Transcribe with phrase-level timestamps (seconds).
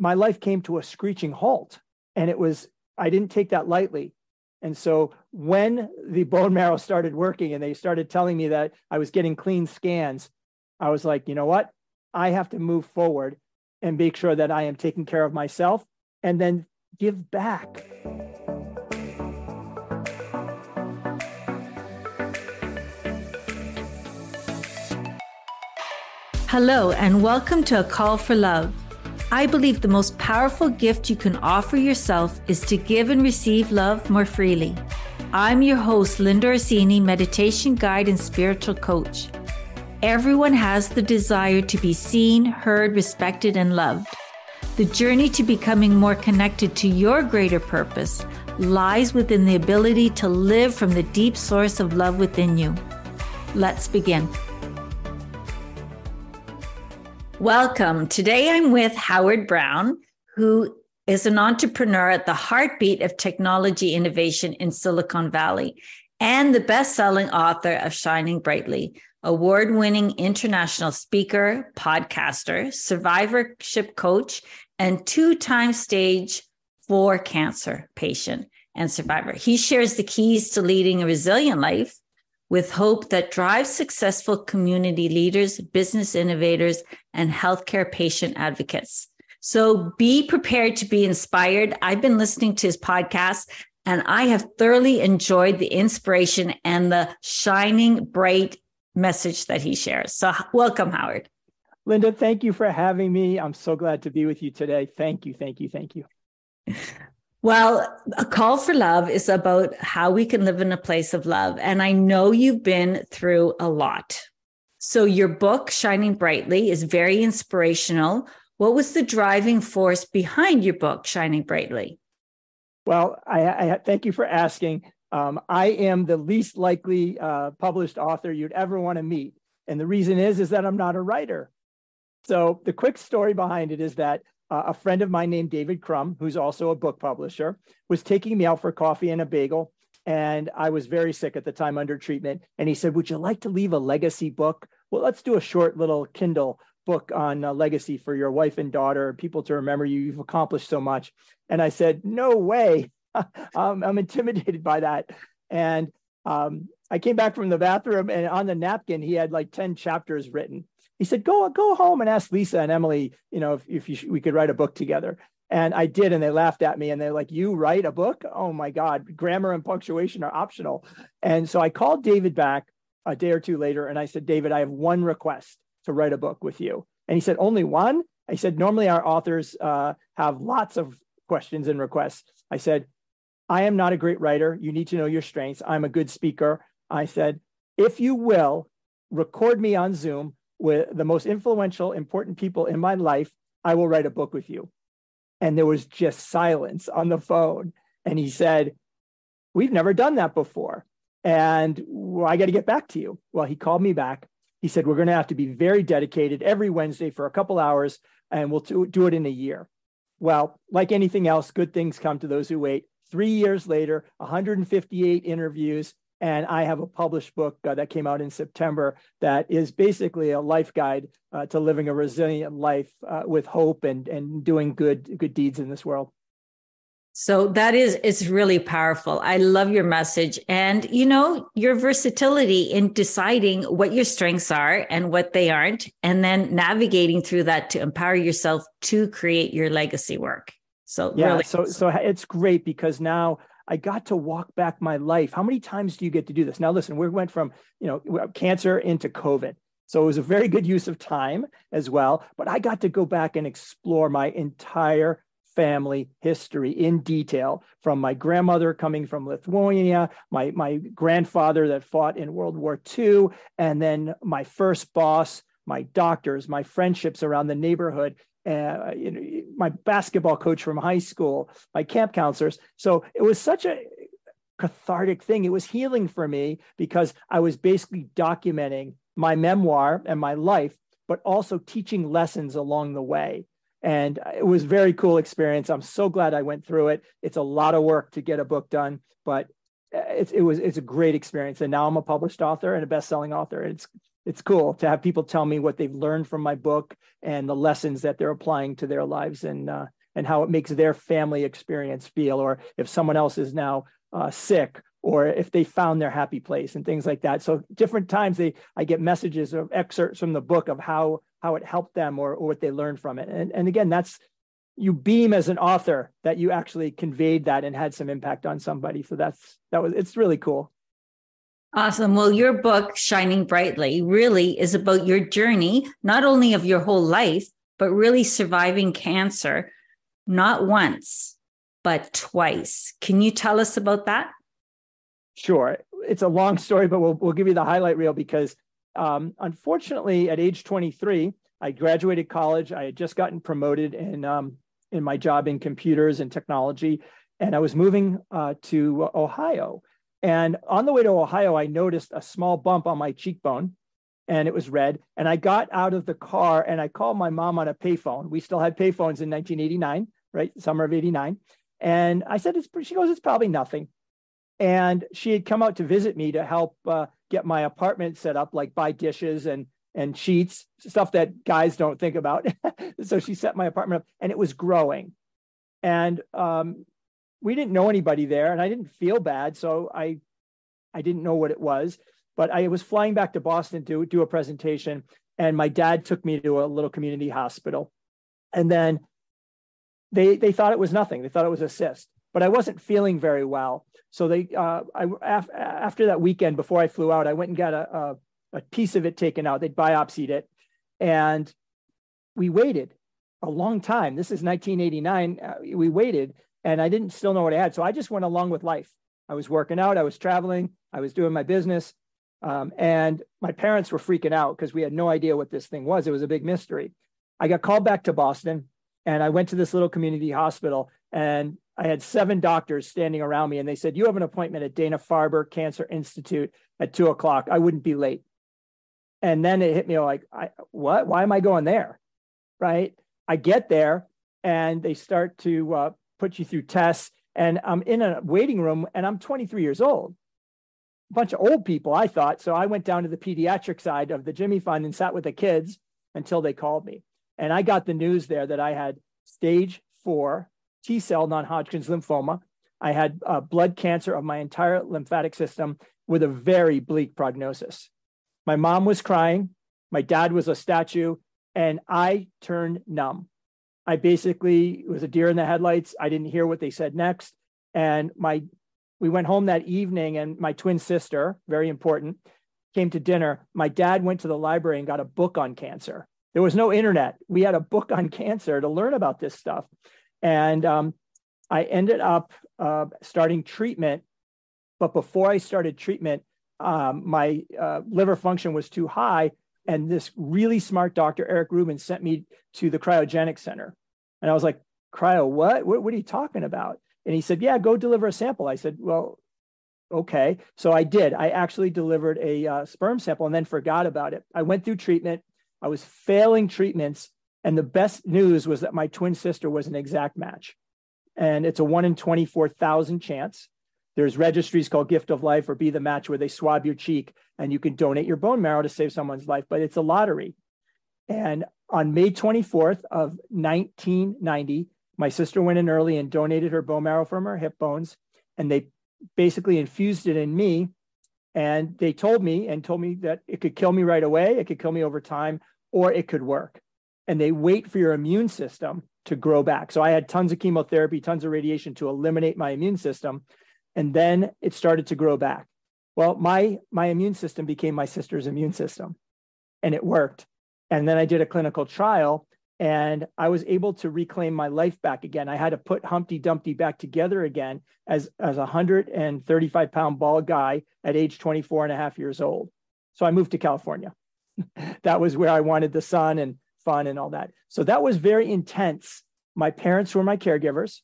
[0.00, 1.78] my life came to a screeching halt.
[2.16, 2.66] And it was,
[2.96, 4.14] I didn't take that lightly.
[4.62, 8.98] And so when the bone marrow started working and they started telling me that I
[8.98, 10.30] was getting clean scans,
[10.80, 11.70] I was like, you know what?
[12.14, 13.36] I have to move forward
[13.82, 15.84] and make sure that I am taking care of myself
[16.22, 16.66] and then
[16.98, 17.86] give back.
[26.48, 28.79] Hello, and welcome to A Call for Love.
[29.32, 33.70] I believe the most powerful gift you can offer yourself is to give and receive
[33.70, 34.74] love more freely.
[35.32, 39.28] I'm your host, Linda Orsini, meditation guide and spiritual coach.
[40.02, 44.08] Everyone has the desire to be seen, heard, respected, and loved.
[44.76, 48.26] The journey to becoming more connected to your greater purpose
[48.58, 52.74] lies within the ability to live from the deep source of love within you.
[53.54, 54.28] Let's begin.
[57.40, 58.06] Welcome.
[58.06, 59.96] Today I'm with Howard Brown,
[60.36, 60.76] who
[61.06, 65.82] is an entrepreneur at the heartbeat of technology innovation in Silicon Valley
[66.20, 74.42] and the best selling author of Shining Brightly, award winning international speaker, podcaster, survivorship coach,
[74.78, 76.42] and two time stage
[76.88, 79.32] four cancer patient and survivor.
[79.32, 81.99] He shares the keys to leading a resilient life
[82.50, 86.82] with hope that drives successful community leaders, business innovators,
[87.14, 89.08] and healthcare patient advocates.
[89.40, 91.74] So be prepared to be inspired.
[91.80, 93.48] I've been listening to his podcast
[93.86, 98.58] and I have thoroughly enjoyed the inspiration and the shining bright
[98.94, 100.12] message that he shares.
[100.12, 101.30] So welcome, Howard.
[101.86, 103.40] Linda, thank you for having me.
[103.40, 104.86] I'm so glad to be with you today.
[104.96, 106.04] Thank you, thank you, thank you.
[107.42, 111.24] Well, a call for love is about how we can live in a place of
[111.24, 111.58] love.
[111.58, 114.20] And I know you've been through a lot.
[114.78, 118.28] So your book, Shining Brightly, is very inspirational.
[118.58, 121.98] What was the driving force behind your book, Shining Brightly?
[122.84, 124.82] Well, I, I thank you for asking.
[125.12, 129.34] Um, I am the least likely uh, published author you'd ever want to meet.
[129.66, 131.50] And the reason is, is that I'm not a writer.
[132.24, 135.80] So the quick story behind it is that uh, a friend of mine named David
[135.80, 139.72] Crumm, who's also a book publisher, was taking me out for coffee and a bagel.
[140.06, 142.42] And I was very sick at the time under treatment.
[142.58, 144.66] And he said, Would you like to leave a legacy book?
[144.90, 148.72] Well, let's do a short little Kindle book on uh, legacy for your wife and
[148.72, 150.00] daughter, people to remember you.
[150.00, 151.12] You've accomplished so much.
[151.48, 152.90] And I said, No way.
[153.14, 153.24] I'm,
[153.84, 155.10] I'm intimidated by that.
[155.50, 155.88] And
[156.24, 159.76] um, I came back from the bathroom, and on the napkin, he had like 10
[159.76, 160.64] chapters written
[161.00, 164.12] he said, "Go go home and ask Lisa and Emily, you know, if, if you
[164.12, 165.16] we could write a book together."
[165.48, 168.22] And I did, and they laughed at me, and they're like, "You write a book?
[168.30, 169.16] Oh my God!
[169.16, 170.84] Grammar and punctuation are optional."
[171.22, 172.66] And so I called David back
[173.06, 175.56] a day or two later, and I said, "David, I have one request
[175.86, 179.04] to write a book with you." And he said, "Only one?" I said, "Normally our
[179.04, 182.84] authors uh, have lots of questions and requests." I said,
[183.48, 184.58] "I am not a great writer.
[184.60, 185.62] You need to know your strengths.
[185.66, 187.40] I'm a good speaker." I said,
[187.78, 188.68] "If you will,
[189.10, 193.32] record me on Zoom." With the most influential, important people in my life,
[193.64, 194.68] I will write a book with you.
[195.40, 197.72] And there was just silence on the phone.
[198.04, 198.74] And he said,
[199.52, 200.84] We've never done that before.
[201.24, 201.78] And
[202.26, 203.18] I got to get back to you.
[203.32, 204.28] Well, he called me back.
[204.62, 207.58] He said, We're going to have to be very dedicated every Wednesday for a couple
[207.58, 207.98] hours,
[208.30, 209.68] and we'll do it in a year.
[210.18, 212.84] Well, like anything else, good things come to those who wait.
[213.10, 218.20] Three years later, 158 interviews, and I have a published book uh, that came out
[218.20, 223.22] in September that is basically a life guide uh, to living a resilient life uh,
[223.26, 226.10] with hope and, and doing good, good deeds in this world.
[227.12, 229.20] So that is, it's really powerful.
[229.24, 234.86] I love your message and, you know, your versatility in deciding what your strengths are
[234.88, 239.70] and what they aren't, and then navigating through that to empower yourself to create your
[239.70, 240.52] legacy work.
[240.84, 243.38] So yeah, really so, so it's great because now
[243.70, 245.32] I got to walk back my life.
[245.32, 246.58] How many times do you get to do this?
[246.58, 249.54] Now, listen, we went from, you know, uh, cancer into COVID.
[249.86, 252.24] So it was a very good use of time as well.
[252.36, 255.22] But I got to go back and explore my entire
[255.54, 262.16] family history in detail from my grandmother coming from Lithuania, my, my grandfather that fought
[262.16, 263.28] in World War II,
[263.58, 269.20] and then my first boss, my doctors, my friendships around the neighborhood, uh, you know,
[269.56, 272.58] my basketball coach from high school, my camp counselors.
[272.76, 273.78] So it was such a
[274.58, 275.44] cathartic thing.
[275.44, 280.76] It was healing for me because I was basically documenting my memoir and my life,
[281.08, 283.46] but also teaching lessons along the way.
[283.82, 285.70] And it was very cool experience.
[285.70, 287.02] I'm so glad I went through it.
[287.22, 289.48] It's a lot of work to get a book done, but
[289.90, 291.60] it, it was it's a great experience.
[291.62, 293.62] And now I'm a published author and a best-selling author.
[293.62, 293.88] It's
[294.26, 297.56] it's cool to have people tell me what they've learned from my book and the
[297.56, 301.44] lessons that they're applying to their lives and uh, and how it makes their family
[301.44, 306.10] experience feel or if someone else is now uh, sick or if they found their
[306.10, 307.42] happy place and things like that.
[307.42, 311.56] So different times they i get messages or excerpts from the book of how how
[311.56, 313.28] it helped them or, or what they learned from it.
[313.28, 314.18] And, and again that's
[314.76, 318.60] you beam as an author that you actually conveyed that and had some impact on
[318.60, 319.02] somebody.
[319.02, 320.70] So that's that was it's really cool
[321.72, 322.16] Awesome.
[322.16, 327.02] Well, your book, Shining Brightly, really is about your journey, not only of your whole
[327.02, 327.46] life,
[327.78, 329.70] but really surviving cancer,
[330.26, 331.36] not once,
[331.84, 332.94] but twice.
[333.00, 334.32] Can you tell us about that?
[335.34, 335.78] Sure.
[336.08, 338.56] It's a long story, but we'll, we'll give you the highlight reel because
[338.96, 342.72] um, unfortunately, at age 23, I graduated college.
[342.72, 344.56] I had just gotten promoted in, um,
[344.90, 347.00] in my job in computers and technology,
[347.38, 349.82] and I was moving uh, to Ohio
[350.22, 353.76] and on the way to Ohio, I noticed a small bump on my cheekbone
[354.28, 355.00] and it was red.
[355.16, 358.28] And I got out of the car and I called my mom on a payphone.
[358.28, 360.52] We still had payphones in 1989, right?
[360.58, 361.38] Summer of 89.
[361.80, 363.88] And I said, it's, she goes, it's probably nothing.
[364.58, 368.36] And she had come out to visit me to help uh, get my apartment set
[368.36, 372.46] up, like buy dishes and and sheets, stuff that guys don't think about.
[373.02, 375.12] so she set my apartment up and it was growing.
[375.82, 376.84] And um,
[377.40, 379.56] we didn't know anybody there and I didn't feel bad.
[379.56, 380.18] So I,
[380.92, 381.98] I didn't know what it was,
[382.36, 385.04] but I was flying back to Boston to do a presentation
[385.38, 387.90] and my dad took me to a little community hospital.
[388.52, 389.00] And then
[390.12, 391.22] they, they thought it was nothing.
[391.22, 393.86] They thought it was a cyst, but I wasn't feeling very well.
[394.10, 397.56] So they, uh, I, af- after that weekend, before I flew out, I went and
[397.56, 398.16] got a, a,
[398.54, 399.60] a piece of it taken out.
[399.60, 400.48] They'd biopsied it
[400.98, 401.52] and
[402.36, 402.94] we waited
[403.42, 404.16] a long time.
[404.16, 405.38] This is 1989.
[405.42, 406.34] Uh, we waited
[406.64, 407.74] and I didn't still know what I had.
[407.74, 408.90] So I just went along with life.
[409.28, 411.94] I was working out, I was traveling, I was doing my business.
[412.42, 415.84] Um, and my parents were freaking out because we had no idea what this thing
[415.84, 416.06] was.
[416.06, 416.92] It was a big mystery.
[417.38, 418.68] I got called back to Boston
[419.06, 423.50] and I went to this little community hospital and I had seven doctors standing around
[423.50, 427.08] me and they said, You have an appointment at Dana Farber Cancer Institute at two
[427.08, 427.48] o'clock.
[427.50, 428.22] I wouldn't be late.
[429.22, 431.06] And then it hit me like, I, What?
[431.06, 431.98] Why am I going there?
[432.58, 432.94] Right.
[433.26, 434.06] I get there
[434.44, 435.90] and they start to uh,
[436.20, 437.10] put you through tests.
[437.34, 440.14] And I'm in a waiting room and I'm 23 years old.
[441.10, 442.40] A bunch of old people, I thought.
[442.40, 445.24] So I went down to the pediatric side of the Jimmy Fund and sat with
[445.24, 445.78] the kids
[446.14, 447.02] until they called me.
[447.38, 450.50] And I got the news there that I had stage four
[450.84, 452.40] T cell non Hodgkin's lymphoma.
[452.80, 457.90] I had uh, blood cancer of my entire lymphatic system with a very bleak prognosis.
[458.46, 459.50] My mom was crying.
[459.90, 461.16] My dad was a statue,
[461.54, 463.29] and I turned numb.
[463.90, 465.96] I basically was a deer in the headlights.
[465.98, 467.34] I didn't hear what they said next.
[467.74, 468.44] And my
[469.00, 472.18] we went home that evening and my twin sister, very important,
[472.72, 473.48] came to dinner.
[473.52, 476.06] My dad went to the library and got a book on cancer.
[476.34, 477.16] There was no internet.
[477.26, 479.64] We had a book on cancer to learn about this stuff.
[480.22, 480.94] And um,
[481.50, 484.04] I ended up uh, starting treatment.
[484.78, 486.22] But before I started treatment,
[486.60, 489.32] um, my uh, liver function was too high.
[489.66, 493.74] And this really smart doctor, Eric Rubin, sent me to the cryogenic center.
[494.22, 494.60] And I was like,
[494.94, 495.64] cryo, what?
[495.64, 495.82] what?
[495.82, 496.78] What are you talking about?
[497.06, 498.46] And he said, yeah, go deliver a sample.
[498.46, 499.18] I said, well,
[499.90, 500.38] okay.
[500.56, 501.14] So I did.
[501.14, 504.24] I actually delivered a uh, sperm sample and then forgot about it.
[504.34, 505.22] I went through treatment.
[505.62, 507.10] I was failing treatments.
[507.42, 510.56] And the best news was that my twin sister was an exact match.
[511.16, 513.48] And it's a one in 24,000 chance.
[513.96, 517.12] There's registries called Gift of Life or Be the Match where they swab your cheek
[517.38, 520.34] and you can donate your bone marrow to save someone's life, but it's a lottery.
[521.08, 526.82] And on May 24th of 1990, my sister went in early and donated her bone
[526.82, 527.96] marrow from her hip bones,
[528.36, 528.66] and they
[529.16, 530.68] basically infused it in me.
[531.34, 534.46] And they told me and told me that it could kill me right away, it
[534.46, 535.40] could kill me over time,
[535.72, 536.60] or it could work.
[537.06, 539.72] And they wait for your immune system to grow back.
[539.72, 543.22] So I had tons of chemotherapy, tons of radiation to eliminate my immune system.
[543.76, 545.46] And then it started to grow back.
[545.96, 548.96] Well, my my immune system became my sister's immune system,
[549.62, 550.26] and it worked.
[550.70, 552.26] And then I did a clinical trial
[552.60, 555.28] and I was able to reclaim my life back again.
[555.28, 560.26] I had to put Humpty Dumpty back together again as, as a 135 pound bald
[560.26, 562.50] guy at age 24 and a half years old.
[562.94, 563.94] So I moved to California.
[564.82, 567.30] that was where I wanted the sun and fun and all that.
[567.48, 569.02] So that was very intense.
[569.34, 570.80] My parents were my caregivers.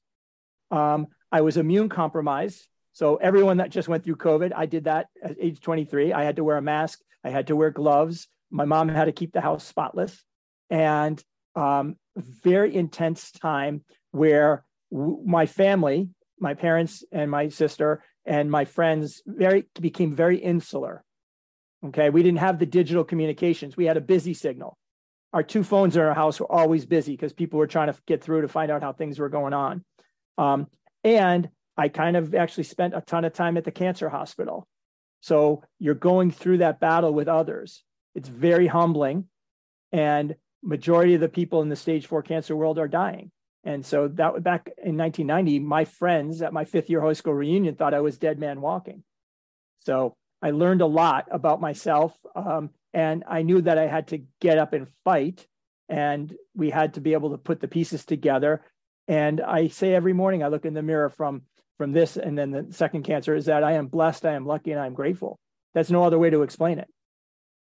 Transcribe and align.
Um, 0.70 1.08
I 1.30 1.42
was 1.42 1.58
immune 1.58 1.90
compromised. 1.90 2.66
So 2.94 3.16
everyone 3.16 3.58
that 3.58 3.68
just 3.68 3.88
went 3.88 4.04
through 4.04 4.16
COVID, 4.16 4.52
I 4.56 4.64
did 4.64 4.84
that 4.84 5.08
at 5.22 5.36
age 5.38 5.60
23. 5.60 6.14
I 6.14 6.24
had 6.24 6.36
to 6.36 6.44
wear 6.44 6.56
a 6.56 6.62
mask. 6.62 7.00
I 7.22 7.28
had 7.28 7.48
to 7.48 7.56
wear 7.56 7.70
gloves. 7.70 8.28
My 8.50 8.64
mom 8.64 8.88
had 8.88 9.06
to 9.06 9.12
keep 9.12 9.32
the 9.32 9.40
house 9.40 9.64
spotless, 9.64 10.22
and 10.70 11.22
um, 11.54 11.96
very 12.16 12.74
intense 12.74 13.30
time 13.30 13.84
where 14.10 14.64
w- 14.92 15.22
my 15.24 15.46
family, 15.46 16.10
my 16.38 16.54
parents 16.54 17.04
and 17.12 17.30
my 17.30 17.48
sister 17.48 18.02
and 18.24 18.50
my 18.50 18.64
friends, 18.64 19.22
very 19.26 19.66
became 19.80 20.14
very 20.14 20.38
insular. 20.38 21.02
Okay. 21.84 22.10
We 22.10 22.22
didn't 22.22 22.38
have 22.38 22.58
the 22.58 22.66
digital 22.66 23.04
communications. 23.04 23.76
We 23.76 23.86
had 23.86 23.96
a 23.96 24.00
busy 24.00 24.34
signal. 24.34 24.76
Our 25.32 25.42
two 25.42 25.62
phones 25.62 25.96
in 25.96 26.02
our 26.02 26.14
house 26.14 26.40
were 26.40 26.50
always 26.50 26.86
busy 26.86 27.12
because 27.12 27.32
people 27.32 27.58
were 27.58 27.66
trying 27.66 27.92
to 27.92 27.98
get 28.06 28.22
through 28.22 28.42
to 28.42 28.48
find 28.48 28.70
out 28.70 28.82
how 28.82 28.92
things 28.92 29.18
were 29.18 29.28
going 29.28 29.52
on. 29.52 29.84
Um, 30.38 30.68
and 31.04 31.48
I 31.76 31.88
kind 31.88 32.16
of 32.16 32.34
actually 32.34 32.64
spent 32.64 32.94
a 32.94 33.02
ton 33.02 33.24
of 33.24 33.34
time 33.34 33.56
at 33.56 33.64
the 33.64 33.70
cancer 33.70 34.08
hospital. 34.08 34.66
So 35.20 35.62
you're 35.78 35.94
going 35.94 36.30
through 36.30 36.58
that 36.58 36.80
battle 36.80 37.12
with 37.12 37.28
others. 37.28 37.84
It's 38.16 38.28
very 38.28 38.66
humbling. 38.66 39.26
And 39.92 40.34
majority 40.62 41.14
of 41.14 41.20
the 41.20 41.28
people 41.28 41.62
in 41.62 41.68
the 41.68 41.76
stage 41.76 42.06
four 42.06 42.22
cancer 42.22 42.56
world 42.56 42.78
are 42.78 42.88
dying. 42.88 43.30
And 43.62 43.84
so 43.84 44.08
that 44.08 44.42
back 44.42 44.70
in 44.82 44.96
1990, 44.96 45.58
my 45.60 45.84
friends 45.84 46.40
at 46.40 46.52
my 46.52 46.64
fifth 46.64 46.88
year 46.88 47.00
high 47.00 47.12
school 47.12 47.34
reunion 47.34 47.74
thought 47.74 47.94
I 47.94 48.00
was 48.00 48.16
dead 48.16 48.38
man 48.38 48.60
walking. 48.60 49.04
So 49.80 50.14
I 50.40 50.50
learned 50.50 50.80
a 50.80 50.86
lot 50.86 51.26
about 51.30 51.60
myself. 51.60 52.16
Um, 52.34 52.70
and 52.94 53.22
I 53.28 53.42
knew 53.42 53.60
that 53.60 53.78
I 53.78 53.86
had 53.86 54.08
to 54.08 54.24
get 54.40 54.58
up 54.58 54.72
and 54.72 54.88
fight. 55.04 55.46
And 55.88 56.34
we 56.54 56.70
had 56.70 56.94
to 56.94 57.00
be 57.00 57.12
able 57.12 57.30
to 57.30 57.38
put 57.38 57.60
the 57.60 57.68
pieces 57.68 58.04
together. 58.04 58.64
And 59.08 59.40
I 59.40 59.68
say 59.68 59.94
every 59.94 60.14
morning, 60.14 60.42
I 60.42 60.48
look 60.48 60.64
in 60.64 60.74
the 60.74 60.82
mirror 60.82 61.10
from 61.10 61.42
from 61.76 61.92
this 61.92 62.16
and 62.16 62.38
then 62.38 62.50
the 62.50 62.66
second 62.70 63.02
cancer 63.02 63.34
is 63.34 63.44
that 63.44 63.62
I 63.62 63.72
am 63.72 63.88
blessed, 63.88 64.24
I 64.24 64.32
am 64.32 64.46
lucky, 64.46 64.72
and 64.72 64.80
I'm 64.80 64.94
grateful. 64.94 65.38
That's 65.74 65.90
no 65.90 66.04
other 66.04 66.18
way 66.18 66.30
to 66.30 66.42
explain 66.42 66.78
it. 66.78 66.88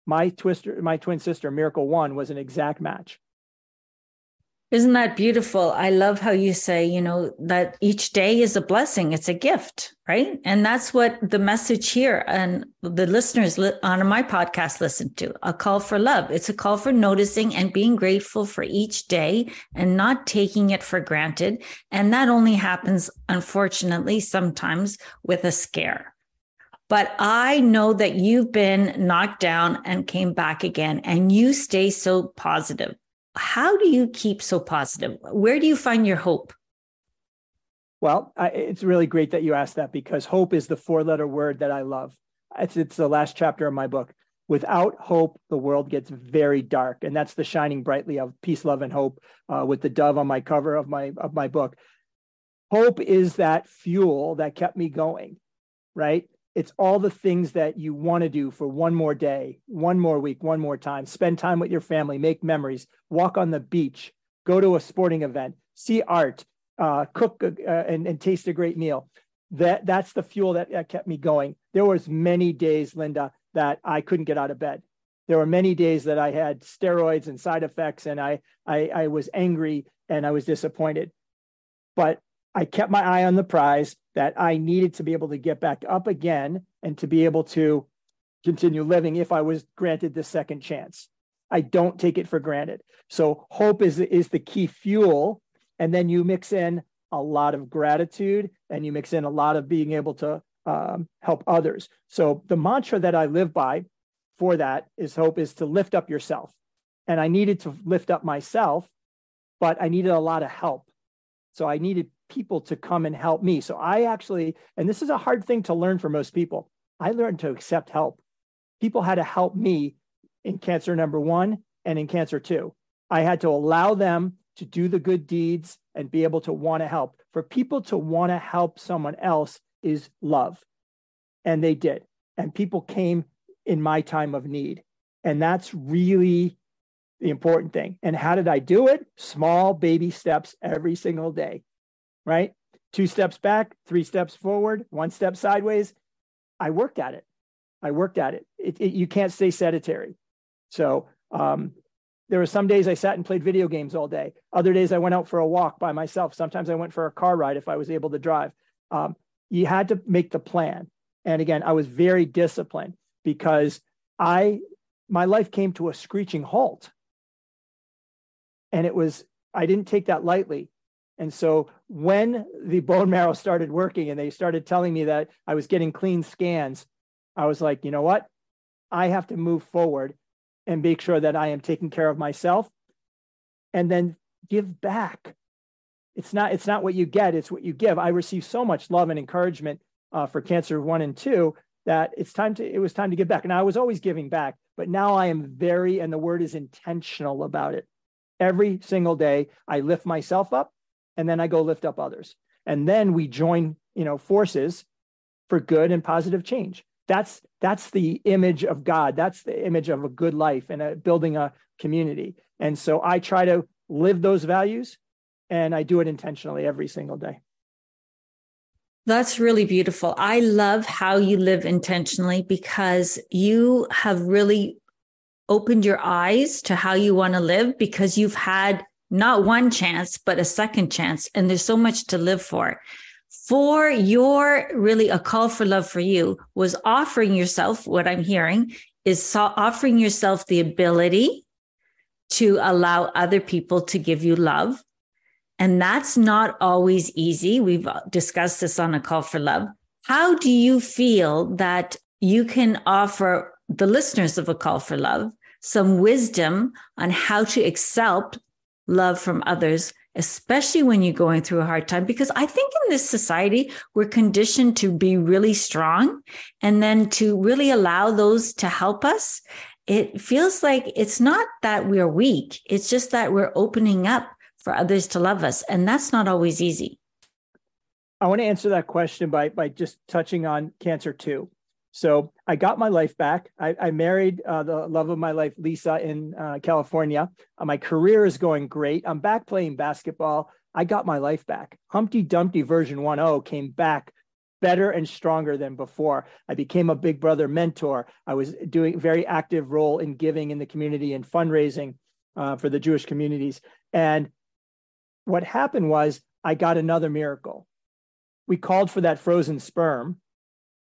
My 0.06 0.30
twister, 0.30 0.80
my 0.80 0.96
twin 0.96 1.18
sister, 1.18 1.50
Miracle 1.50 1.88
One, 1.88 2.14
was 2.14 2.30
an 2.30 2.38
exact 2.38 2.80
match. 2.80 3.20
Isn't 4.72 4.94
that 4.94 5.16
beautiful? 5.16 5.70
I 5.70 5.90
love 5.90 6.18
how 6.18 6.32
you 6.32 6.52
say, 6.52 6.84
you 6.84 7.00
know, 7.00 7.32
that 7.38 7.76
each 7.80 8.10
day 8.10 8.40
is 8.40 8.56
a 8.56 8.60
blessing. 8.60 9.12
It's 9.12 9.28
a 9.28 9.34
gift, 9.34 9.94
right? 10.08 10.40
And 10.44 10.66
that's 10.66 10.92
what 10.92 11.18
the 11.22 11.38
message 11.38 11.90
here 11.90 12.24
and 12.26 12.66
the 12.82 13.06
listeners 13.06 13.60
on 13.84 14.06
my 14.08 14.24
podcast 14.24 14.80
listen 14.80 15.14
to 15.14 15.32
a 15.44 15.54
call 15.54 15.78
for 15.78 16.00
love. 16.00 16.32
It's 16.32 16.48
a 16.48 16.54
call 16.54 16.78
for 16.78 16.90
noticing 16.90 17.54
and 17.54 17.72
being 17.72 17.94
grateful 17.94 18.44
for 18.44 18.64
each 18.64 19.06
day 19.06 19.52
and 19.76 19.96
not 19.96 20.26
taking 20.26 20.70
it 20.70 20.82
for 20.82 20.98
granted. 20.98 21.62
And 21.92 22.12
that 22.12 22.28
only 22.28 22.54
happens, 22.54 23.08
unfortunately, 23.28 24.18
sometimes 24.18 24.98
with 25.22 25.44
a 25.44 25.52
scare. 25.52 26.15
But 26.88 27.14
I 27.18 27.60
know 27.60 27.92
that 27.94 28.14
you've 28.14 28.52
been 28.52 28.94
knocked 29.06 29.40
down 29.40 29.82
and 29.84 30.06
came 30.06 30.32
back 30.32 30.62
again, 30.62 31.00
and 31.00 31.32
you 31.32 31.52
stay 31.52 31.90
so 31.90 32.32
positive 32.36 32.94
how 33.36 33.76
do 33.76 33.88
you 33.88 34.08
keep 34.08 34.42
so 34.42 34.58
positive? 34.58 35.18
Where 35.20 35.60
do 35.60 35.66
you 35.66 35.76
find 35.76 36.06
your 36.06 36.16
hope? 36.16 36.52
Well, 38.00 38.32
I, 38.36 38.48
it's 38.48 38.82
really 38.82 39.06
great 39.06 39.30
that 39.32 39.42
you 39.42 39.54
asked 39.54 39.76
that 39.76 39.92
because 39.92 40.24
hope 40.24 40.52
is 40.52 40.66
the 40.66 40.76
four 40.76 41.04
letter 41.04 41.26
word 41.26 41.60
that 41.60 41.70
I 41.70 41.82
love. 41.82 42.14
It's, 42.58 42.76
it's 42.76 42.96
the 42.96 43.08
last 43.08 43.36
chapter 43.36 43.66
of 43.66 43.74
my 43.74 43.86
book. 43.86 44.12
Without 44.48 44.94
hope, 45.00 45.40
the 45.50 45.56
world 45.56 45.90
gets 45.90 46.08
very 46.08 46.62
dark, 46.62 47.02
and 47.02 47.16
that's 47.16 47.34
the 47.34 47.42
shining 47.42 47.82
brightly 47.82 48.20
of 48.20 48.32
peace, 48.42 48.64
love, 48.64 48.82
and 48.82 48.92
hope 48.92 49.18
uh, 49.48 49.64
with 49.66 49.80
the 49.80 49.88
dove 49.88 50.18
on 50.18 50.28
my 50.28 50.40
cover 50.40 50.76
of 50.76 50.88
my 50.88 51.10
of 51.16 51.34
my 51.34 51.48
book. 51.48 51.74
Hope 52.70 53.00
is 53.00 53.36
that 53.36 53.68
fuel 53.68 54.36
that 54.36 54.54
kept 54.54 54.76
me 54.76 54.88
going, 54.88 55.38
right? 55.96 56.28
It's 56.56 56.72
all 56.78 56.98
the 56.98 57.10
things 57.10 57.52
that 57.52 57.78
you 57.78 57.92
want 57.92 58.22
to 58.22 58.30
do 58.30 58.50
for 58.50 58.66
one 58.66 58.94
more 58.94 59.14
day, 59.14 59.60
one 59.66 60.00
more 60.00 60.18
week, 60.18 60.42
one 60.42 60.58
more 60.58 60.78
time. 60.78 61.04
Spend 61.04 61.38
time 61.38 61.58
with 61.58 61.70
your 61.70 61.82
family, 61.82 62.16
make 62.16 62.42
memories, 62.42 62.86
walk 63.10 63.36
on 63.36 63.50
the 63.50 63.60
beach, 63.60 64.14
go 64.46 64.58
to 64.58 64.74
a 64.74 64.80
sporting 64.80 65.20
event, 65.20 65.56
see 65.74 66.00
art, 66.00 66.46
uh, 66.78 67.04
cook 67.12 67.44
uh, 67.44 67.70
and, 67.70 68.06
and 68.06 68.18
taste 68.18 68.48
a 68.48 68.54
great 68.54 68.78
meal. 68.78 69.10
That 69.50 69.84
that's 69.84 70.14
the 70.14 70.22
fuel 70.22 70.54
that, 70.54 70.72
that 70.72 70.88
kept 70.88 71.06
me 71.06 71.18
going. 71.18 71.56
There 71.74 71.84
was 71.84 72.08
many 72.08 72.54
days, 72.54 72.96
Linda, 72.96 73.32
that 73.52 73.78
I 73.84 74.00
couldn't 74.00 74.24
get 74.24 74.38
out 74.38 74.50
of 74.50 74.58
bed. 74.58 74.80
There 75.28 75.36
were 75.36 75.44
many 75.44 75.74
days 75.74 76.04
that 76.04 76.18
I 76.18 76.30
had 76.30 76.62
steroids 76.62 77.26
and 77.26 77.38
side 77.38 77.64
effects, 77.64 78.06
and 78.06 78.18
I 78.18 78.40
I, 78.66 78.88
I 78.94 79.06
was 79.08 79.28
angry 79.34 79.84
and 80.08 80.26
I 80.26 80.30
was 80.30 80.46
disappointed. 80.46 81.10
But 81.96 82.18
I 82.56 82.64
kept 82.64 82.90
my 82.90 83.02
eye 83.02 83.24
on 83.26 83.34
the 83.34 83.44
prize 83.44 83.96
that 84.14 84.40
I 84.40 84.56
needed 84.56 84.94
to 84.94 85.02
be 85.02 85.12
able 85.12 85.28
to 85.28 85.36
get 85.36 85.60
back 85.60 85.84
up 85.86 86.06
again 86.06 86.62
and 86.82 86.96
to 86.98 87.06
be 87.06 87.26
able 87.26 87.44
to 87.44 87.86
continue 88.46 88.82
living 88.82 89.16
if 89.16 89.30
I 89.30 89.42
was 89.42 89.66
granted 89.76 90.14
the 90.14 90.22
second 90.22 90.62
chance. 90.62 91.08
I 91.50 91.60
don't 91.60 92.00
take 92.00 92.16
it 92.16 92.26
for 92.26 92.40
granted. 92.40 92.80
So 93.10 93.44
hope 93.50 93.82
is 93.82 94.00
is 94.00 94.28
the 94.28 94.38
key 94.38 94.68
fuel, 94.68 95.42
and 95.78 95.92
then 95.92 96.08
you 96.08 96.24
mix 96.24 96.50
in 96.50 96.80
a 97.12 97.20
lot 97.20 97.54
of 97.54 97.68
gratitude 97.68 98.50
and 98.70 98.86
you 98.86 98.90
mix 98.90 99.12
in 99.12 99.24
a 99.24 99.30
lot 99.30 99.56
of 99.56 99.68
being 99.68 99.92
able 99.92 100.14
to 100.14 100.42
um, 100.64 101.08
help 101.20 101.44
others. 101.46 101.90
So 102.08 102.42
the 102.48 102.56
mantra 102.56 102.98
that 103.00 103.14
I 103.14 103.26
live 103.26 103.52
by 103.52 103.84
for 104.38 104.56
that 104.56 104.86
is 104.96 105.14
hope 105.14 105.38
is 105.38 105.54
to 105.54 105.66
lift 105.66 105.94
up 105.94 106.08
yourself, 106.08 106.50
and 107.06 107.20
I 107.20 107.28
needed 107.28 107.60
to 107.60 107.76
lift 107.84 108.10
up 108.10 108.24
myself, 108.24 108.88
but 109.60 109.76
I 109.78 109.88
needed 109.88 110.10
a 110.10 110.18
lot 110.18 110.42
of 110.42 110.48
help. 110.48 110.85
So 111.56 111.66
I 111.66 111.78
needed 111.78 112.10
people 112.28 112.60
to 112.62 112.76
come 112.76 113.06
and 113.06 113.16
help 113.16 113.42
me. 113.42 113.62
So 113.62 113.76
I 113.76 114.02
actually, 114.02 114.56
and 114.76 114.86
this 114.86 115.00
is 115.00 115.08
a 115.08 115.16
hard 115.16 115.46
thing 115.46 115.62
to 115.64 115.74
learn 115.74 115.98
for 115.98 116.10
most 116.10 116.34
people, 116.34 116.70
I 117.00 117.12
learned 117.12 117.38
to 117.38 117.50
accept 117.50 117.88
help. 117.88 118.20
People 118.78 119.00
had 119.00 119.14
to 119.14 119.22
help 119.22 119.56
me 119.56 119.94
in 120.44 120.58
cancer 120.58 120.94
number 120.94 121.18
one 121.18 121.62
and 121.86 121.98
in 121.98 122.08
cancer 122.08 122.40
two. 122.40 122.74
I 123.08 123.22
had 123.22 123.40
to 123.40 123.48
allow 123.48 123.94
them 123.94 124.34
to 124.56 124.66
do 124.66 124.88
the 124.88 124.98
good 124.98 125.26
deeds 125.26 125.78
and 125.94 126.10
be 126.10 126.24
able 126.24 126.42
to 126.42 126.52
want 126.52 126.82
to 126.82 126.88
help. 126.88 127.16
For 127.32 127.42
people 127.42 127.80
to 127.84 127.96
want 127.96 128.32
to 128.32 128.38
help 128.38 128.78
someone 128.78 129.14
else 129.14 129.58
is 129.82 130.10
love. 130.20 130.62
And 131.46 131.64
they 131.64 131.74
did. 131.74 132.02
And 132.36 132.54
people 132.54 132.82
came 132.82 133.24
in 133.64 133.80
my 133.80 134.02
time 134.02 134.34
of 134.34 134.44
need. 134.44 134.82
And 135.24 135.40
that's 135.40 135.72
really 135.72 136.58
the 137.20 137.30
important 137.30 137.72
thing. 137.72 137.98
And 138.02 138.14
how 138.14 138.34
did 138.34 138.48
I 138.48 138.58
do 138.58 138.88
it? 138.88 139.06
Small 139.16 139.74
baby 139.74 140.10
steps 140.10 140.54
every 140.62 140.94
single 140.94 141.32
day 141.32 141.62
right? 142.26 142.52
Two 142.92 143.06
steps 143.06 143.38
back, 143.38 143.74
three 143.86 144.04
steps 144.04 144.36
forward, 144.36 144.84
one 144.90 145.10
step 145.10 145.36
sideways. 145.36 145.94
I 146.60 146.70
worked 146.70 146.98
at 146.98 147.14
it. 147.14 147.24
I 147.82 147.92
worked 147.92 148.18
at 148.18 148.34
it. 148.34 148.46
it, 148.58 148.80
it 148.80 148.92
you 148.92 149.06
can't 149.06 149.32
stay 149.32 149.50
sedentary. 149.50 150.16
So 150.70 151.06
um, 151.30 151.72
there 152.28 152.40
were 152.40 152.46
some 152.46 152.66
days 152.66 152.88
I 152.88 152.94
sat 152.94 153.14
and 153.14 153.24
played 153.24 153.44
video 153.44 153.68
games 153.68 153.94
all 153.94 154.08
day. 154.08 154.32
Other 154.52 154.72
days 154.72 154.92
I 154.92 154.98
went 154.98 155.14
out 155.14 155.28
for 155.28 155.38
a 155.38 155.46
walk 155.46 155.78
by 155.78 155.92
myself. 155.92 156.34
Sometimes 156.34 156.68
I 156.68 156.74
went 156.74 156.92
for 156.92 157.06
a 157.06 157.12
car 157.12 157.36
ride 157.36 157.56
if 157.56 157.68
I 157.68 157.76
was 157.76 157.90
able 157.90 158.10
to 158.10 158.18
drive. 158.18 158.50
Um, 158.90 159.14
you 159.50 159.66
had 159.66 159.88
to 159.88 160.00
make 160.06 160.30
the 160.30 160.38
plan. 160.38 160.90
And 161.24 161.40
again, 161.40 161.62
I 161.62 161.72
was 161.72 161.86
very 161.86 162.24
disciplined 162.24 162.94
because 163.24 163.80
I 164.18 164.60
my 165.08 165.24
life 165.24 165.52
came 165.52 165.72
to 165.74 165.88
a 165.88 165.94
screeching 165.94 166.42
halt. 166.42 166.90
And 168.76 168.86
it 168.86 168.94
was 168.94 169.24
I 169.54 169.64
didn't 169.64 169.88
take 169.88 170.06
that 170.06 170.22
lightly. 170.22 170.68
And 171.16 171.32
so 171.32 171.70
when 171.88 172.44
the 172.62 172.80
bone 172.80 173.08
marrow 173.08 173.32
started 173.32 173.72
working 173.72 174.10
and 174.10 174.20
they 174.20 174.28
started 174.28 174.66
telling 174.66 174.92
me 174.92 175.04
that 175.04 175.30
I 175.46 175.54
was 175.54 175.66
getting 175.66 175.92
clean 175.92 176.22
scans, 176.22 176.86
I 177.34 177.46
was 177.46 177.62
like, 177.62 177.86
you 177.86 177.90
know 177.90 178.02
what? 178.02 178.26
I 178.92 179.06
have 179.06 179.28
to 179.28 179.36
move 179.38 179.62
forward 179.72 180.12
and 180.66 180.82
make 180.82 181.00
sure 181.00 181.18
that 181.18 181.36
I 181.36 181.48
am 181.48 181.60
taking 181.60 181.88
care 181.88 182.10
of 182.10 182.18
myself 182.18 182.68
and 183.72 183.90
then 183.90 184.14
give 184.50 184.78
back. 184.78 185.34
It's 186.14 186.34
not, 186.34 186.52
it's 186.52 186.66
not 186.66 186.82
what 186.82 186.94
you 186.94 187.06
get, 187.06 187.34
it's 187.34 187.50
what 187.50 187.64
you 187.64 187.72
give. 187.72 187.98
I 187.98 188.08
received 188.08 188.44
so 188.44 188.62
much 188.62 188.90
love 188.90 189.08
and 189.08 189.18
encouragement 189.18 189.80
uh, 190.12 190.26
for 190.26 190.42
cancer 190.42 190.82
one 190.82 191.00
and 191.00 191.16
two 191.16 191.54
that 191.86 192.10
it's 192.18 192.34
time 192.34 192.54
to, 192.56 192.64
it 192.70 192.78
was 192.78 192.92
time 192.92 193.08
to 193.08 193.16
give 193.16 193.28
back. 193.28 193.44
And 193.44 193.52
I 193.54 193.62
was 193.62 193.78
always 193.78 194.00
giving 194.00 194.28
back, 194.28 194.56
but 194.76 194.90
now 194.90 195.14
I 195.14 195.26
am 195.26 195.54
very, 195.56 196.00
and 196.00 196.12
the 196.12 196.18
word 196.18 196.42
is 196.42 196.54
intentional 196.54 197.42
about 197.42 197.72
it. 197.72 197.86
Every 198.38 198.80
single 198.82 199.16
day, 199.16 199.48
I 199.66 199.80
lift 199.80 200.06
myself 200.06 200.52
up 200.52 200.72
and 201.16 201.28
then 201.28 201.40
I 201.40 201.46
go 201.46 201.62
lift 201.62 201.84
up 201.84 201.98
others. 201.98 202.36
And 202.66 202.88
then 202.88 203.12
we 203.12 203.28
join, 203.28 203.76
you 203.94 204.04
know, 204.04 204.18
forces 204.18 204.84
for 205.48 205.60
good 205.60 205.92
and 205.92 206.02
positive 206.02 206.44
change. 206.44 206.84
That's 207.08 207.40
that's 207.60 207.90
the 207.90 208.20
image 208.24 208.64
of 208.64 208.84
God. 208.84 209.16
That's 209.16 209.42
the 209.44 209.64
image 209.64 209.88
of 209.88 210.04
a 210.04 210.08
good 210.08 210.34
life 210.34 210.70
and 210.70 210.82
a, 210.82 210.96
building 210.96 211.36
a 211.36 211.52
community. 211.78 212.34
And 212.58 212.78
so 212.78 213.00
I 213.02 213.20
try 213.20 213.44
to 213.44 213.66
live 213.88 214.20
those 214.20 214.44
values 214.44 214.98
and 215.48 215.74
I 215.74 215.84
do 215.84 216.00
it 216.00 216.08
intentionally 216.08 216.66
every 216.66 216.88
single 216.88 217.16
day. 217.16 217.40
That's 219.06 219.38
really 219.38 219.64
beautiful. 219.64 220.16
I 220.18 220.40
love 220.40 220.84
how 220.84 221.16
you 221.16 221.36
live 221.36 221.64
intentionally 221.64 222.42
because 222.42 223.20
you 223.30 223.86
have 223.92 224.20
really 224.22 224.78
opened 225.48 225.84
your 225.84 226.00
eyes 226.00 226.62
to 226.62 226.74
how 226.74 226.94
you 226.94 227.14
want 227.14 227.34
to 227.34 227.40
live 227.40 227.78
because 227.78 228.18
you've 228.18 228.34
had 228.34 228.84
not 229.10 229.44
one 229.44 229.70
chance, 229.70 230.18
but 230.18 230.38
a 230.38 230.44
second 230.44 230.90
chance. 230.90 231.28
And 231.34 231.48
there's 231.48 231.64
so 231.64 231.76
much 231.76 232.06
to 232.06 232.18
live 232.18 232.42
for. 232.42 232.80
For 233.48 233.88
your 233.88 234.68
really 234.74 235.08
a 235.08 235.18
call 235.18 235.48
for 235.48 235.64
love 235.64 235.88
for 235.88 236.00
you 236.00 236.38
was 236.54 236.74
offering 236.84 237.34
yourself, 237.34 237.86
what 237.86 238.08
I'm 238.08 238.24
hearing 238.24 238.74
is 239.04 239.36
offering 239.36 239.98
yourself 239.98 240.46
the 240.46 240.58
ability 240.58 241.44
to 242.30 242.58
allow 242.60 243.04
other 243.14 243.40
people 243.40 243.80
to 243.82 243.98
give 243.98 244.24
you 244.24 244.34
love. 244.34 244.82
And 245.58 245.80
that's 245.80 246.16
not 246.16 246.56
always 246.60 247.10
easy. 247.14 247.60
We've 247.60 247.86
uh, 247.86 248.00
discussed 248.10 248.60
this 248.60 248.78
on 248.78 248.94
a 248.94 249.00
call 249.00 249.22
for 249.22 249.38
love. 249.38 249.68
How 250.02 250.34
do 250.34 250.50
you 250.50 250.80
feel 250.80 251.56
that 251.56 251.96
you 252.20 252.44
can 252.44 252.82
offer 252.84 253.55
the 253.68 253.86
listeners 253.86 254.38
of 254.38 254.48
A 254.48 254.54
Call 254.54 254.80
for 254.80 254.96
Love 254.96 255.32
some 255.66 255.98
wisdom 255.98 256.72
on 256.96 257.10
how 257.10 257.42
to 257.42 257.62
accept 257.62 258.38
love 258.86 259.18
from 259.20 259.42
others, 259.46 259.92
especially 260.14 260.82
when 260.82 261.02
you're 261.02 261.12
going 261.12 261.42
through 261.42 261.60
a 261.60 261.66
hard 261.66 261.88
time. 261.88 262.04
Because 262.04 262.30
I 262.36 262.46
think 262.46 262.72
in 262.84 262.90
this 262.90 263.08
society, 263.08 263.72
we're 263.94 264.06
conditioned 264.06 264.76
to 264.78 264.92
be 264.92 265.16
really 265.16 265.54
strong 265.54 266.22
and 266.62 266.82
then 266.82 267.10
to 267.10 267.40
really 267.42 267.70
allow 267.70 268.12
those 268.12 268.52
to 268.54 268.68
help 268.68 269.04
us. 269.04 269.42
It 269.88 270.20
feels 270.20 270.62
like 270.62 270.92
it's 270.94 271.20
not 271.20 271.46
that 271.62 271.88
we're 271.88 272.08
weak, 272.08 272.60
it's 272.66 272.88
just 272.88 273.10
that 273.10 273.32
we're 273.32 273.52
opening 273.54 274.06
up 274.06 274.28
for 274.58 274.72
others 274.74 275.06
to 275.08 275.20
love 275.20 275.44
us. 275.44 275.62
And 275.68 275.86
that's 275.86 276.12
not 276.12 276.28
always 276.28 276.62
easy. 276.62 276.98
I 278.20 278.28
want 278.28 278.40
to 278.40 278.46
answer 278.46 278.68
that 278.70 278.86
question 278.86 279.30
by, 279.30 279.50
by 279.50 279.68
just 279.68 279.98
touching 280.08 280.46
on 280.46 280.72
cancer 280.80 281.12
two. 281.12 281.50
So 281.96 282.30
I 282.46 282.56
got 282.56 282.78
my 282.78 282.88
life 282.88 283.16
back. 283.16 283.50
I, 283.58 283.74
I 283.80 283.90
married 283.90 284.42
uh, 284.46 284.64
the 284.64 284.86
love 284.86 285.08
of 285.08 285.18
my 285.18 285.30
life, 285.30 285.54
Lisa, 285.56 285.98
in 285.98 286.34
uh, 286.34 286.58
California. 286.62 287.30
Uh, 287.56 287.64
my 287.64 287.78
career 287.78 288.26
is 288.26 288.36
going 288.36 288.68
great. 288.68 289.04
I'm 289.06 289.20
back 289.20 289.46
playing 289.46 289.76
basketball. 289.76 290.50
I 290.74 290.84
got 290.84 291.06
my 291.06 291.16
life 291.16 291.46
back. 291.46 291.78
Humpty 291.88 292.20
Dumpty 292.20 292.60
version 292.60 292.98
1.0 292.98 293.42
came 293.46 293.70
back 293.70 294.12
better 294.60 294.90
and 294.90 295.08
stronger 295.08 295.56
than 295.56 295.74
before. 295.74 296.26
I 296.46 296.54
became 296.54 296.90
a 296.90 296.94
big 296.94 297.18
brother 297.18 297.48
mentor. 297.48 298.08
I 298.26 298.34
was 298.34 298.54
doing 298.68 299.00
very 299.00 299.26
active 299.26 299.70
role 299.70 299.98
in 299.98 300.16
giving 300.16 300.50
in 300.50 300.58
the 300.58 300.66
community 300.66 301.14
and 301.14 301.26
fundraising 301.26 301.94
uh, 302.36 302.56
for 302.56 302.68
the 302.68 302.78
Jewish 302.78 303.06
communities. 303.06 303.62
And 303.94 304.28
what 305.24 305.44
happened 305.44 305.88
was 305.88 306.20
I 306.44 306.56
got 306.56 306.76
another 306.76 307.08
miracle. 307.08 307.66
We 308.46 308.58
called 308.58 308.90
for 308.90 309.00
that 309.00 309.18
frozen 309.18 309.60
sperm 309.60 310.20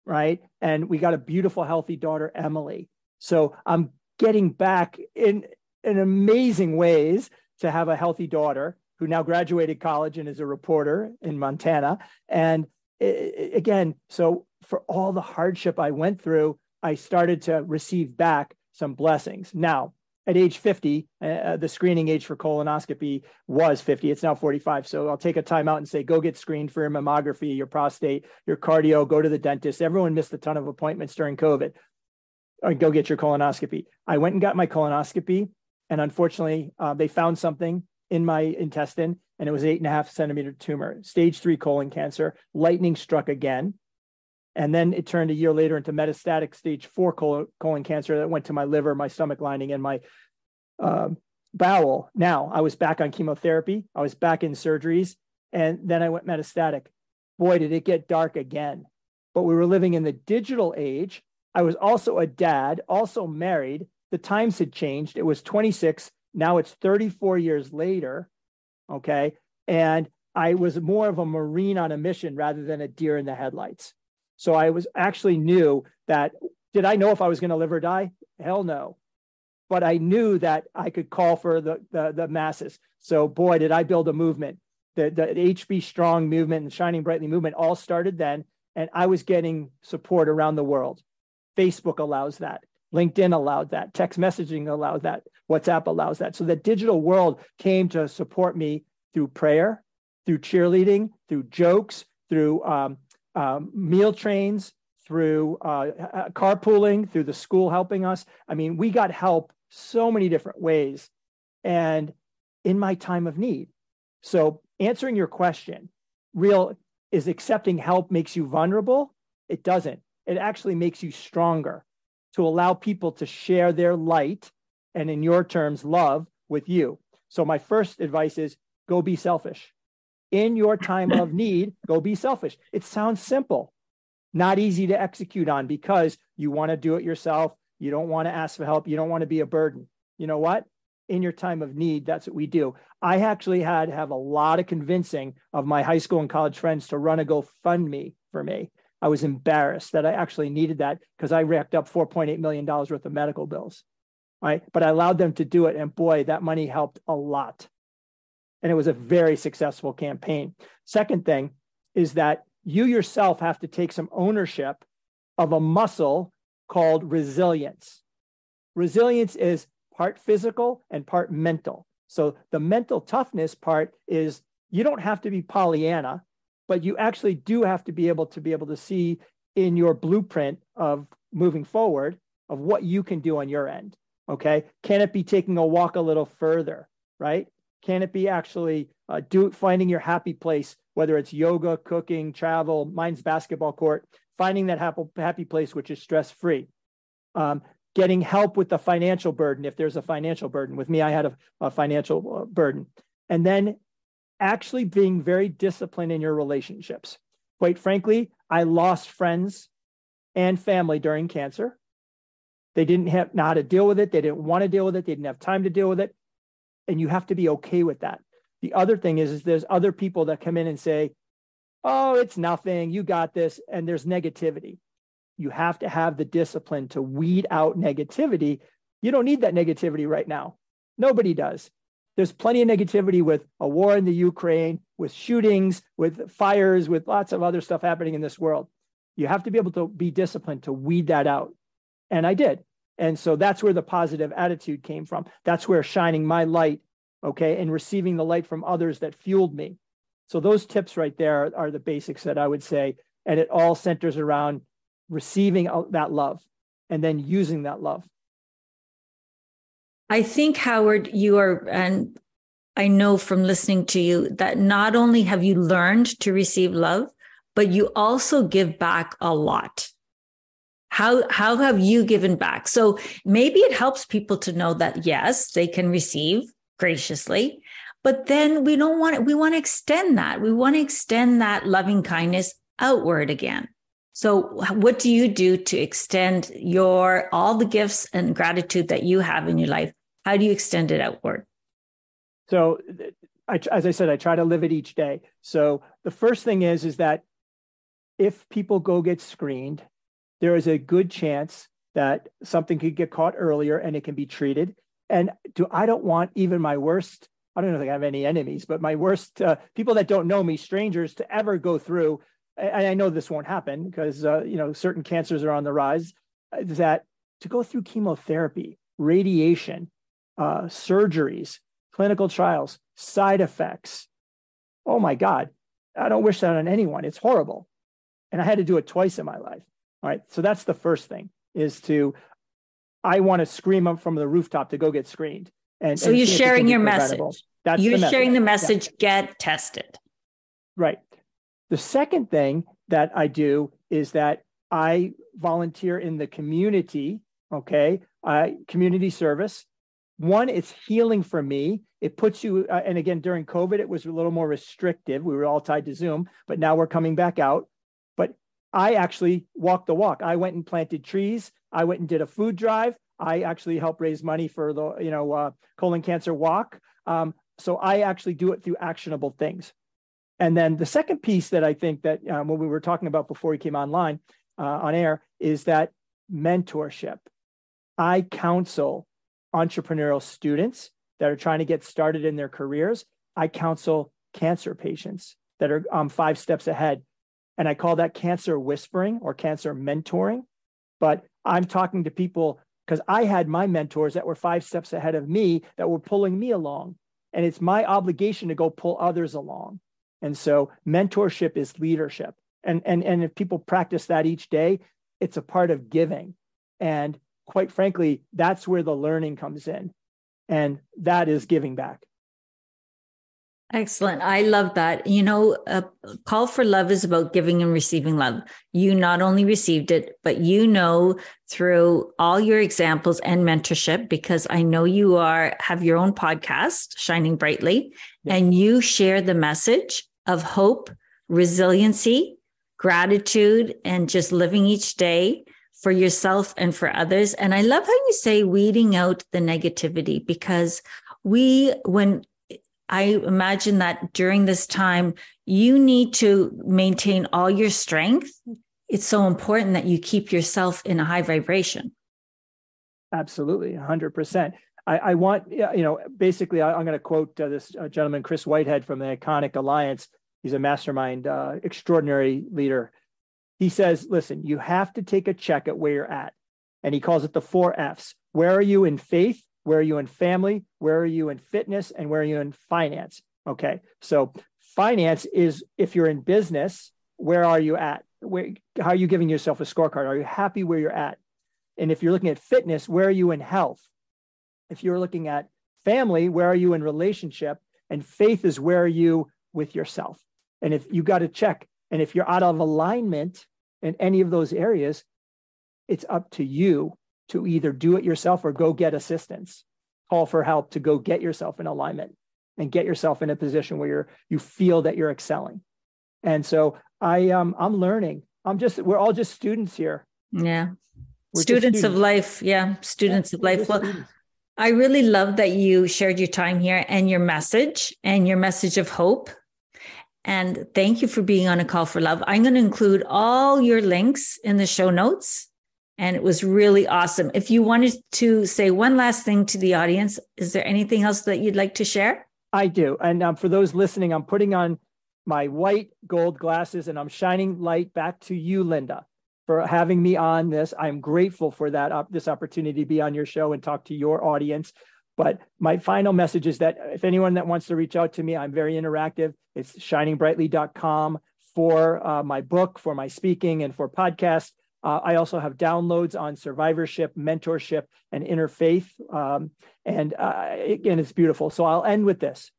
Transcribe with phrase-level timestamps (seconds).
[0.04, 0.40] right?
[0.60, 2.88] And we got a beautiful, healthy daughter, Emily.
[3.18, 5.44] So I'm getting back in
[5.84, 7.30] in amazing ways
[7.60, 11.98] to have a healthy daughter who now graduated college and is a reporter in Montana.
[12.28, 12.66] And
[13.00, 18.54] it, again, so for all the hardship I went through, I started to receive back
[18.72, 19.52] some blessings.
[19.54, 19.94] Now,
[20.26, 24.10] at age 50, uh, uh, the screening age for colonoscopy was 50.
[24.10, 24.86] It's now 45.
[24.86, 27.66] So I'll take a time out and say, go get screened for your mammography, your
[27.66, 29.82] prostate, your cardio, go to the dentist.
[29.82, 31.72] Everyone missed a ton of appointments during COVID.
[32.62, 33.86] Or go get your colonoscopy.
[34.06, 35.48] I went and got my colonoscopy.
[35.90, 39.90] And unfortunately, uh, they found something in my intestine and it was eight and a
[39.90, 42.36] half centimeter tumor, stage three colon cancer.
[42.54, 43.74] Lightning struck again.
[44.54, 48.46] And then it turned a year later into metastatic stage four colon, cancer that went
[48.46, 50.00] to my liver, my stomach lining, and my
[50.78, 51.16] um,
[51.54, 52.10] bowel.
[52.14, 53.84] Now I was back on chemotherapy.
[53.94, 55.16] I was back in surgeries.
[55.52, 56.86] And then I went metastatic.
[57.38, 58.84] Boy, did it get dark again.
[59.34, 61.22] But we were living in the digital age.
[61.54, 63.86] I was also a dad, also married.
[64.10, 65.16] The times had changed.
[65.16, 66.10] It was 26.
[66.34, 68.28] Now it's 34 years later.
[68.90, 69.32] Okay.
[69.66, 73.26] And I was more of a Marine on a mission rather than a deer in
[73.26, 73.94] the headlights.
[74.42, 76.32] So I was actually knew that.
[76.74, 78.10] Did I know if I was going to live or die?
[78.42, 78.96] Hell no.
[79.70, 82.80] But I knew that I could call for the, the, the masses.
[82.98, 84.58] So boy, did I build a movement.
[84.96, 88.44] The, the HB Strong movement and Shining Brightly movement all started then.
[88.74, 91.00] And I was getting support around the world.
[91.56, 92.64] Facebook allows that.
[92.92, 93.94] LinkedIn allowed that.
[93.94, 95.22] Text messaging allowed that.
[95.48, 96.34] WhatsApp allows that.
[96.34, 98.82] So the digital world came to support me
[99.14, 99.84] through prayer,
[100.26, 102.96] through cheerleading, through jokes, through um,
[103.34, 104.72] um, meal trains,
[105.06, 108.24] through uh, carpooling, through the school helping us.
[108.48, 111.10] I mean, we got help so many different ways
[111.64, 112.12] and
[112.64, 113.68] in my time of need.
[114.22, 115.88] So, answering your question,
[116.34, 116.76] real
[117.10, 119.14] is accepting help makes you vulnerable?
[119.48, 120.00] It doesn't.
[120.26, 121.84] It actually makes you stronger
[122.36, 124.50] to allow people to share their light
[124.94, 126.98] and, in your terms, love with you.
[127.28, 128.56] So, my first advice is
[128.88, 129.72] go be selfish
[130.32, 132.56] in your time of need, go be selfish.
[132.72, 133.72] It sounds simple,
[134.32, 137.52] not easy to execute on because you want to do it yourself.
[137.78, 138.88] You don't want to ask for help.
[138.88, 139.86] You don't want to be a burden.
[140.18, 140.64] You know what?
[141.08, 142.74] In your time of need, that's what we do.
[143.02, 146.88] I actually had have a lot of convincing of my high school and college friends
[146.88, 148.70] to run a GoFundMe for me.
[149.02, 153.04] I was embarrassed that I actually needed that because I racked up $4.8 million worth
[153.04, 153.84] of medical bills.
[154.40, 154.62] Right.
[154.72, 155.76] But I allowed them to do it.
[155.76, 157.68] And boy, that money helped a lot.
[158.62, 160.54] And it was a very successful campaign.
[160.84, 161.50] Second thing
[161.94, 164.84] is that you yourself have to take some ownership
[165.36, 166.32] of a muscle
[166.68, 168.02] called resilience.
[168.74, 171.86] Resilience is part physical and part mental.
[172.06, 176.22] So the mental toughness part is you don't have to be Pollyanna,
[176.68, 179.18] but you actually do have to be able to be able to see
[179.56, 183.96] in your blueprint of moving forward of what you can do on your end.
[184.28, 184.64] Okay.
[184.82, 186.88] Can it be taking a walk a little further?
[187.18, 187.48] Right.
[187.82, 192.84] Can it be actually uh, do finding your happy place, whether it's yoga, cooking, travel,
[192.84, 194.06] mine's basketball court,
[194.38, 196.68] finding that happy, happy place which is stress free.
[197.34, 197.62] Um,
[197.94, 200.76] getting help with the financial burden if there's a financial burden.
[200.76, 202.86] With me, I had a, a financial uh, burden.
[203.28, 203.76] And then
[204.40, 207.18] actually being very disciplined in your relationships.
[207.58, 209.68] Quite frankly, I lost friends
[210.34, 211.78] and family during cancer.
[212.74, 214.12] They didn't have know how to deal with it.
[214.12, 215.04] They didn't want to deal with it.
[215.04, 216.14] They didn't have time to deal with it
[216.88, 218.20] and you have to be okay with that.
[218.60, 221.12] The other thing is, is there's other people that come in and say,
[221.82, 222.90] "Oh, it's nothing.
[222.90, 224.78] You got this," and there's negativity.
[225.38, 228.60] You have to have the discipline to weed out negativity.
[229.00, 230.56] You don't need that negativity right now.
[230.98, 231.70] Nobody does.
[232.16, 237.08] There's plenty of negativity with a war in the Ukraine, with shootings, with fires, with
[237.08, 238.68] lots of other stuff happening in this world.
[239.16, 241.54] You have to be able to be disciplined to weed that out.
[242.10, 242.62] And I did.
[242.98, 245.26] And so that's where the positive attitude came from.
[245.44, 246.80] That's where shining my light,
[247.24, 249.76] okay, and receiving the light from others that fueled me.
[250.28, 252.96] So those tips right there are, are the basics that I would say.
[253.26, 254.62] And it all centers around
[255.08, 256.42] receiving that love
[256.90, 258.04] and then using that love.
[260.10, 262.18] I think, Howard, you are, and
[262.76, 267.08] I know from listening to you that not only have you learned to receive love,
[267.54, 269.88] but you also give back a lot.
[270.92, 272.68] How, how have you given back?
[272.68, 276.42] So maybe it helps people to know that, yes, they can receive
[276.78, 277.62] graciously,
[278.04, 279.24] but then we don't want it.
[279.24, 280.42] We want to extend that.
[280.42, 283.68] We want to extend that loving kindness outward again.
[284.12, 284.42] So
[284.74, 289.48] what do you do to extend your all the gifts and gratitude that you have
[289.48, 289.94] in your life?
[290.26, 291.46] How do you extend it outward?
[292.50, 292.80] So
[293.48, 295.22] I, as I said, I try to live it each day.
[295.40, 297.22] So the first thing is, is that
[298.18, 299.82] if people go get screened,
[300.42, 304.26] there is a good chance that something could get caught earlier and it can be
[304.26, 304.74] treated.
[305.08, 308.26] And do I don't want even my worst, I don't know if I have any
[308.26, 312.20] enemies, but my worst uh, people that don't know me, strangers, to ever go through.
[312.56, 315.72] And I know this won't happen because uh, you know certain cancers are on the
[315.72, 316.12] rise.
[316.60, 317.04] That
[317.42, 319.90] to go through chemotherapy, radiation,
[320.38, 321.60] uh, surgeries,
[321.92, 324.08] clinical trials, side effects?
[324.84, 325.50] Oh my God,
[325.96, 327.04] I don't wish that on anyone.
[327.04, 327.68] It's horrible,
[328.32, 329.62] and I had to do it twice in my life.
[330.02, 330.20] All right.
[330.28, 332.14] So that's the first thing is to,
[333.04, 335.50] I want to scream up from the rooftop to go get screened.
[335.80, 337.20] And so and you're sharing your message.
[337.64, 339.22] That's you're the sharing the message, yeah.
[339.22, 339.98] get tested.
[340.76, 340.98] Right.
[341.70, 347.20] The second thing that I do is that I volunteer in the community.
[347.52, 348.00] Okay.
[348.24, 349.64] Uh, community service.
[350.18, 351.82] One, it's healing for me.
[352.00, 355.24] It puts you, uh, and again, during COVID, it was a little more restrictive.
[355.24, 357.68] We were all tied to Zoom, but now we're coming back out.
[358.72, 360.22] I actually walked the walk.
[360.22, 361.52] I went and planted trees.
[361.70, 362.96] I went and did a food drive.
[363.18, 366.78] I actually helped raise money for the you know uh, colon cancer walk.
[367.06, 369.72] Um, so I actually do it through actionable things.
[370.38, 373.28] And then the second piece that I think that um, when we were talking about
[373.28, 374.18] before we came online
[374.58, 375.92] uh, on air is that
[376.32, 377.18] mentorship.
[377.98, 379.06] I counsel
[379.54, 383.04] entrepreneurial students that are trying to get started in their careers.
[383.36, 387.02] I counsel cancer patients that are um, five steps ahead
[387.58, 390.44] and I call that cancer whispering or cancer mentoring.
[391.00, 395.14] But I'm talking to people because I had my mentors that were five steps ahead
[395.14, 396.96] of me that were pulling me along.
[397.32, 399.80] And it's my obligation to go pull others along.
[400.20, 402.34] And so mentorship is leadership.
[402.64, 404.80] And, and, and if people practice that each day,
[405.20, 406.34] it's a part of giving.
[406.78, 409.92] And quite frankly, that's where the learning comes in.
[410.48, 412.04] And that is giving back.
[413.74, 414.20] Excellent.
[414.20, 415.06] I love that.
[415.06, 415.82] You know, a
[416.26, 418.42] call for love is about giving and receiving love.
[418.72, 424.46] You not only received it, but you know through all your examples and mentorship, because
[424.50, 428.34] I know you are have your own podcast, Shining Brightly, yeah.
[428.34, 430.90] and you share the message of hope,
[431.28, 432.36] resiliency,
[432.78, 435.44] gratitude, and just living each day
[435.80, 437.32] for yourself and for others.
[437.34, 440.82] And I love how you say weeding out the negativity because
[441.24, 442.22] we, when
[442.88, 445.14] I imagine that during this time,
[445.46, 448.30] you need to maintain all your strength.
[448.88, 451.92] It's so important that you keep yourself in a high vibration.
[453.12, 454.52] Absolutely, 100%.
[454.86, 458.22] I, I want, you know, basically, I, am going to quote uh, this uh, gentleman,
[458.22, 460.08] Chris Whitehead from the Iconic Alliance.
[460.42, 462.90] He's a mastermind, uh, extraordinary leader.
[463.58, 466.32] He says, listen, you have to take a check at where you're at.
[466.82, 468.16] And he calls it the four F's.
[468.32, 469.42] Where are you in faith?
[469.64, 470.64] Where are you in family?
[470.78, 471.90] Where are you in fitness?
[471.90, 473.22] And where are you in finance?
[473.46, 473.80] Okay.
[474.00, 474.32] So
[474.76, 478.04] finance is if you're in business, where are you at?
[478.20, 480.06] Where, how are you giving yourself a scorecard?
[480.06, 481.18] Are you happy where you're at?
[481.78, 483.80] And if you're looking at fitness, where are you in health?
[484.70, 485.48] If you're looking at
[485.84, 487.58] family, where are you in relationship?
[487.90, 490.18] And faith is where are you with yourself?
[490.60, 493.46] And if you got to check, and if you're out of alignment
[493.82, 495.04] in any of those areas,
[495.88, 496.96] it's up to you
[497.28, 499.64] to either do it yourself or go get assistance,
[500.10, 502.16] call for help to go get yourself in alignment
[502.58, 505.60] and get yourself in a position where you're you feel that you're excelling.
[506.22, 508.22] And so I um I'm learning.
[508.44, 510.06] I'm just we're all just students here.
[510.32, 510.70] Yeah.
[511.34, 512.42] Students, students, of life.
[512.42, 512.74] Yeah.
[512.82, 513.68] Students yeah, of life.
[513.68, 514.08] Well, students.
[514.58, 518.76] I really love that you shared your time here and your message and your message
[518.76, 519.30] of hope.
[520.24, 522.22] And thank you for being on a call for love.
[522.26, 525.48] I'm going to include all your links in the show notes
[526.02, 527.30] and it was really awesome.
[527.32, 531.20] If you wanted to say one last thing to the audience, is there anything else
[531.22, 532.26] that you'd like to share?
[532.52, 532.96] I do.
[533.00, 534.80] And um, for those listening, I'm putting on
[535.26, 539.06] my white gold glasses and I'm shining light back to you, Linda,
[539.46, 540.74] for having me on this.
[540.76, 543.94] I'm grateful for that uh, this opportunity to be on your show and talk to
[543.94, 544.72] your audience.
[545.16, 548.36] But my final message is that if anyone that wants to reach out to me,
[548.36, 549.34] I'm very interactive.
[549.54, 551.20] It's shiningbrightly.com
[551.54, 554.50] for uh, my book, for my speaking, and for podcasts.
[554.82, 558.88] Uh, I also have downloads on survivorship, mentorship, and interfaith.
[559.12, 559.50] Um,
[559.84, 561.50] and uh, again, it's beautiful.
[561.50, 562.50] So I'll end with this.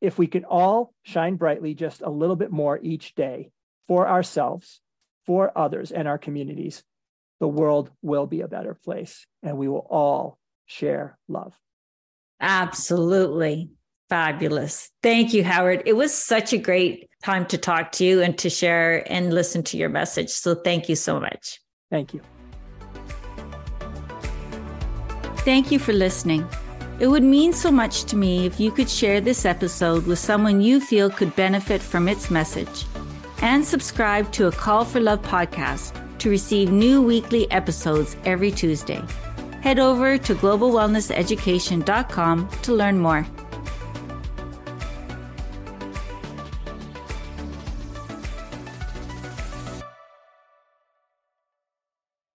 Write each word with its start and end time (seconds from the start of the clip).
If 0.00 0.18
we 0.18 0.26
can 0.26 0.44
all 0.44 0.92
shine 1.02 1.36
brightly 1.36 1.74
just 1.74 2.02
a 2.02 2.10
little 2.10 2.36
bit 2.36 2.52
more 2.52 2.78
each 2.80 3.14
day 3.14 3.50
for 3.88 4.08
ourselves, 4.08 4.80
for 5.26 5.56
others, 5.56 5.90
and 5.90 6.06
our 6.06 6.18
communities, 6.18 6.84
the 7.40 7.48
world 7.48 7.90
will 8.02 8.26
be 8.26 8.42
a 8.42 8.48
better 8.48 8.74
place 8.74 9.26
and 9.42 9.56
we 9.56 9.68
will 9.68 9.86
all 9.90 10.38
share 10.66 11.18
love. 11.28 11.54
Absolutely. 12.40 13.70
Fabulous. 14.10 14.90
Thank 15.02 15.32
you, 15.32 15.42
Howard. 15.42 15.82
It 15.86 15.94
was 15.94 16.12
such 16.12 16.52
a 16.52 16.58
great 16.58 17.08
time 17.22 17.46
to 17.46 17.58
talk 17.58 17.92
to 17.92 18.04
you 18.04 18.20
and 18.20 18.36
to 18.38 18.50
share 18.50 19.10
and 19.10 19.32
listen 19.32 19.62
to 19.64 19.78
your 19.78 19.88
message. 19.88 20.30
So 20.30 20.54
thank 20.54 20.88
you 20.88 20.96
so 20.96 21.18
much. 21.18 21.58
Thank 21.94 22.12
you. 22.12 22.20
Thank 25.44 25.70
you 25.70 25.78
for 25.78 25.92
listening. 25.92 26.44
It 26.98 27.06
would 27.06 27.22
mean 27.22 27.52
so 27.52 27.70
much 27.70 28.02
to 28.06 28.16
me 28.16 28.46
if 28.46 28.58
you 28.58 28.72
could 28.72 28.90
share 28.90 29.20
this 29.20 29.44
episode 29.44 30.04
with 30.08 30.18
someone 30.18 30.60
you 30.60 30.80
feel 30.80 31.08
could 31.08 31.36
benefit 31.36 31.80
from 31.80 32.08
its 32.08 32.32
message. 32.32 32.84
And 33.42 33.64
subscribe 33.64 34.32
to 34.32 34.48
a 34.48 34.50
Call 34.50 34.84
for 34.84 34.98
Love 34.98 35.22
podcast 35.22 35.92
to 36.18 36.28
receive 36.28 36.72
new 36.72 37.00
weekly 37.00 37.48
episodes 37.52 38.16
every 38.24 38.50
Tuesday. 38.50 39.00
Head 39.62 39.78
over 39.78 40.18
to 40.18 40.34
globalwellnesseducation.com 40.34 42.48
to 42.62 42.72
learn 42.72 42.98
more. 42.98 43.24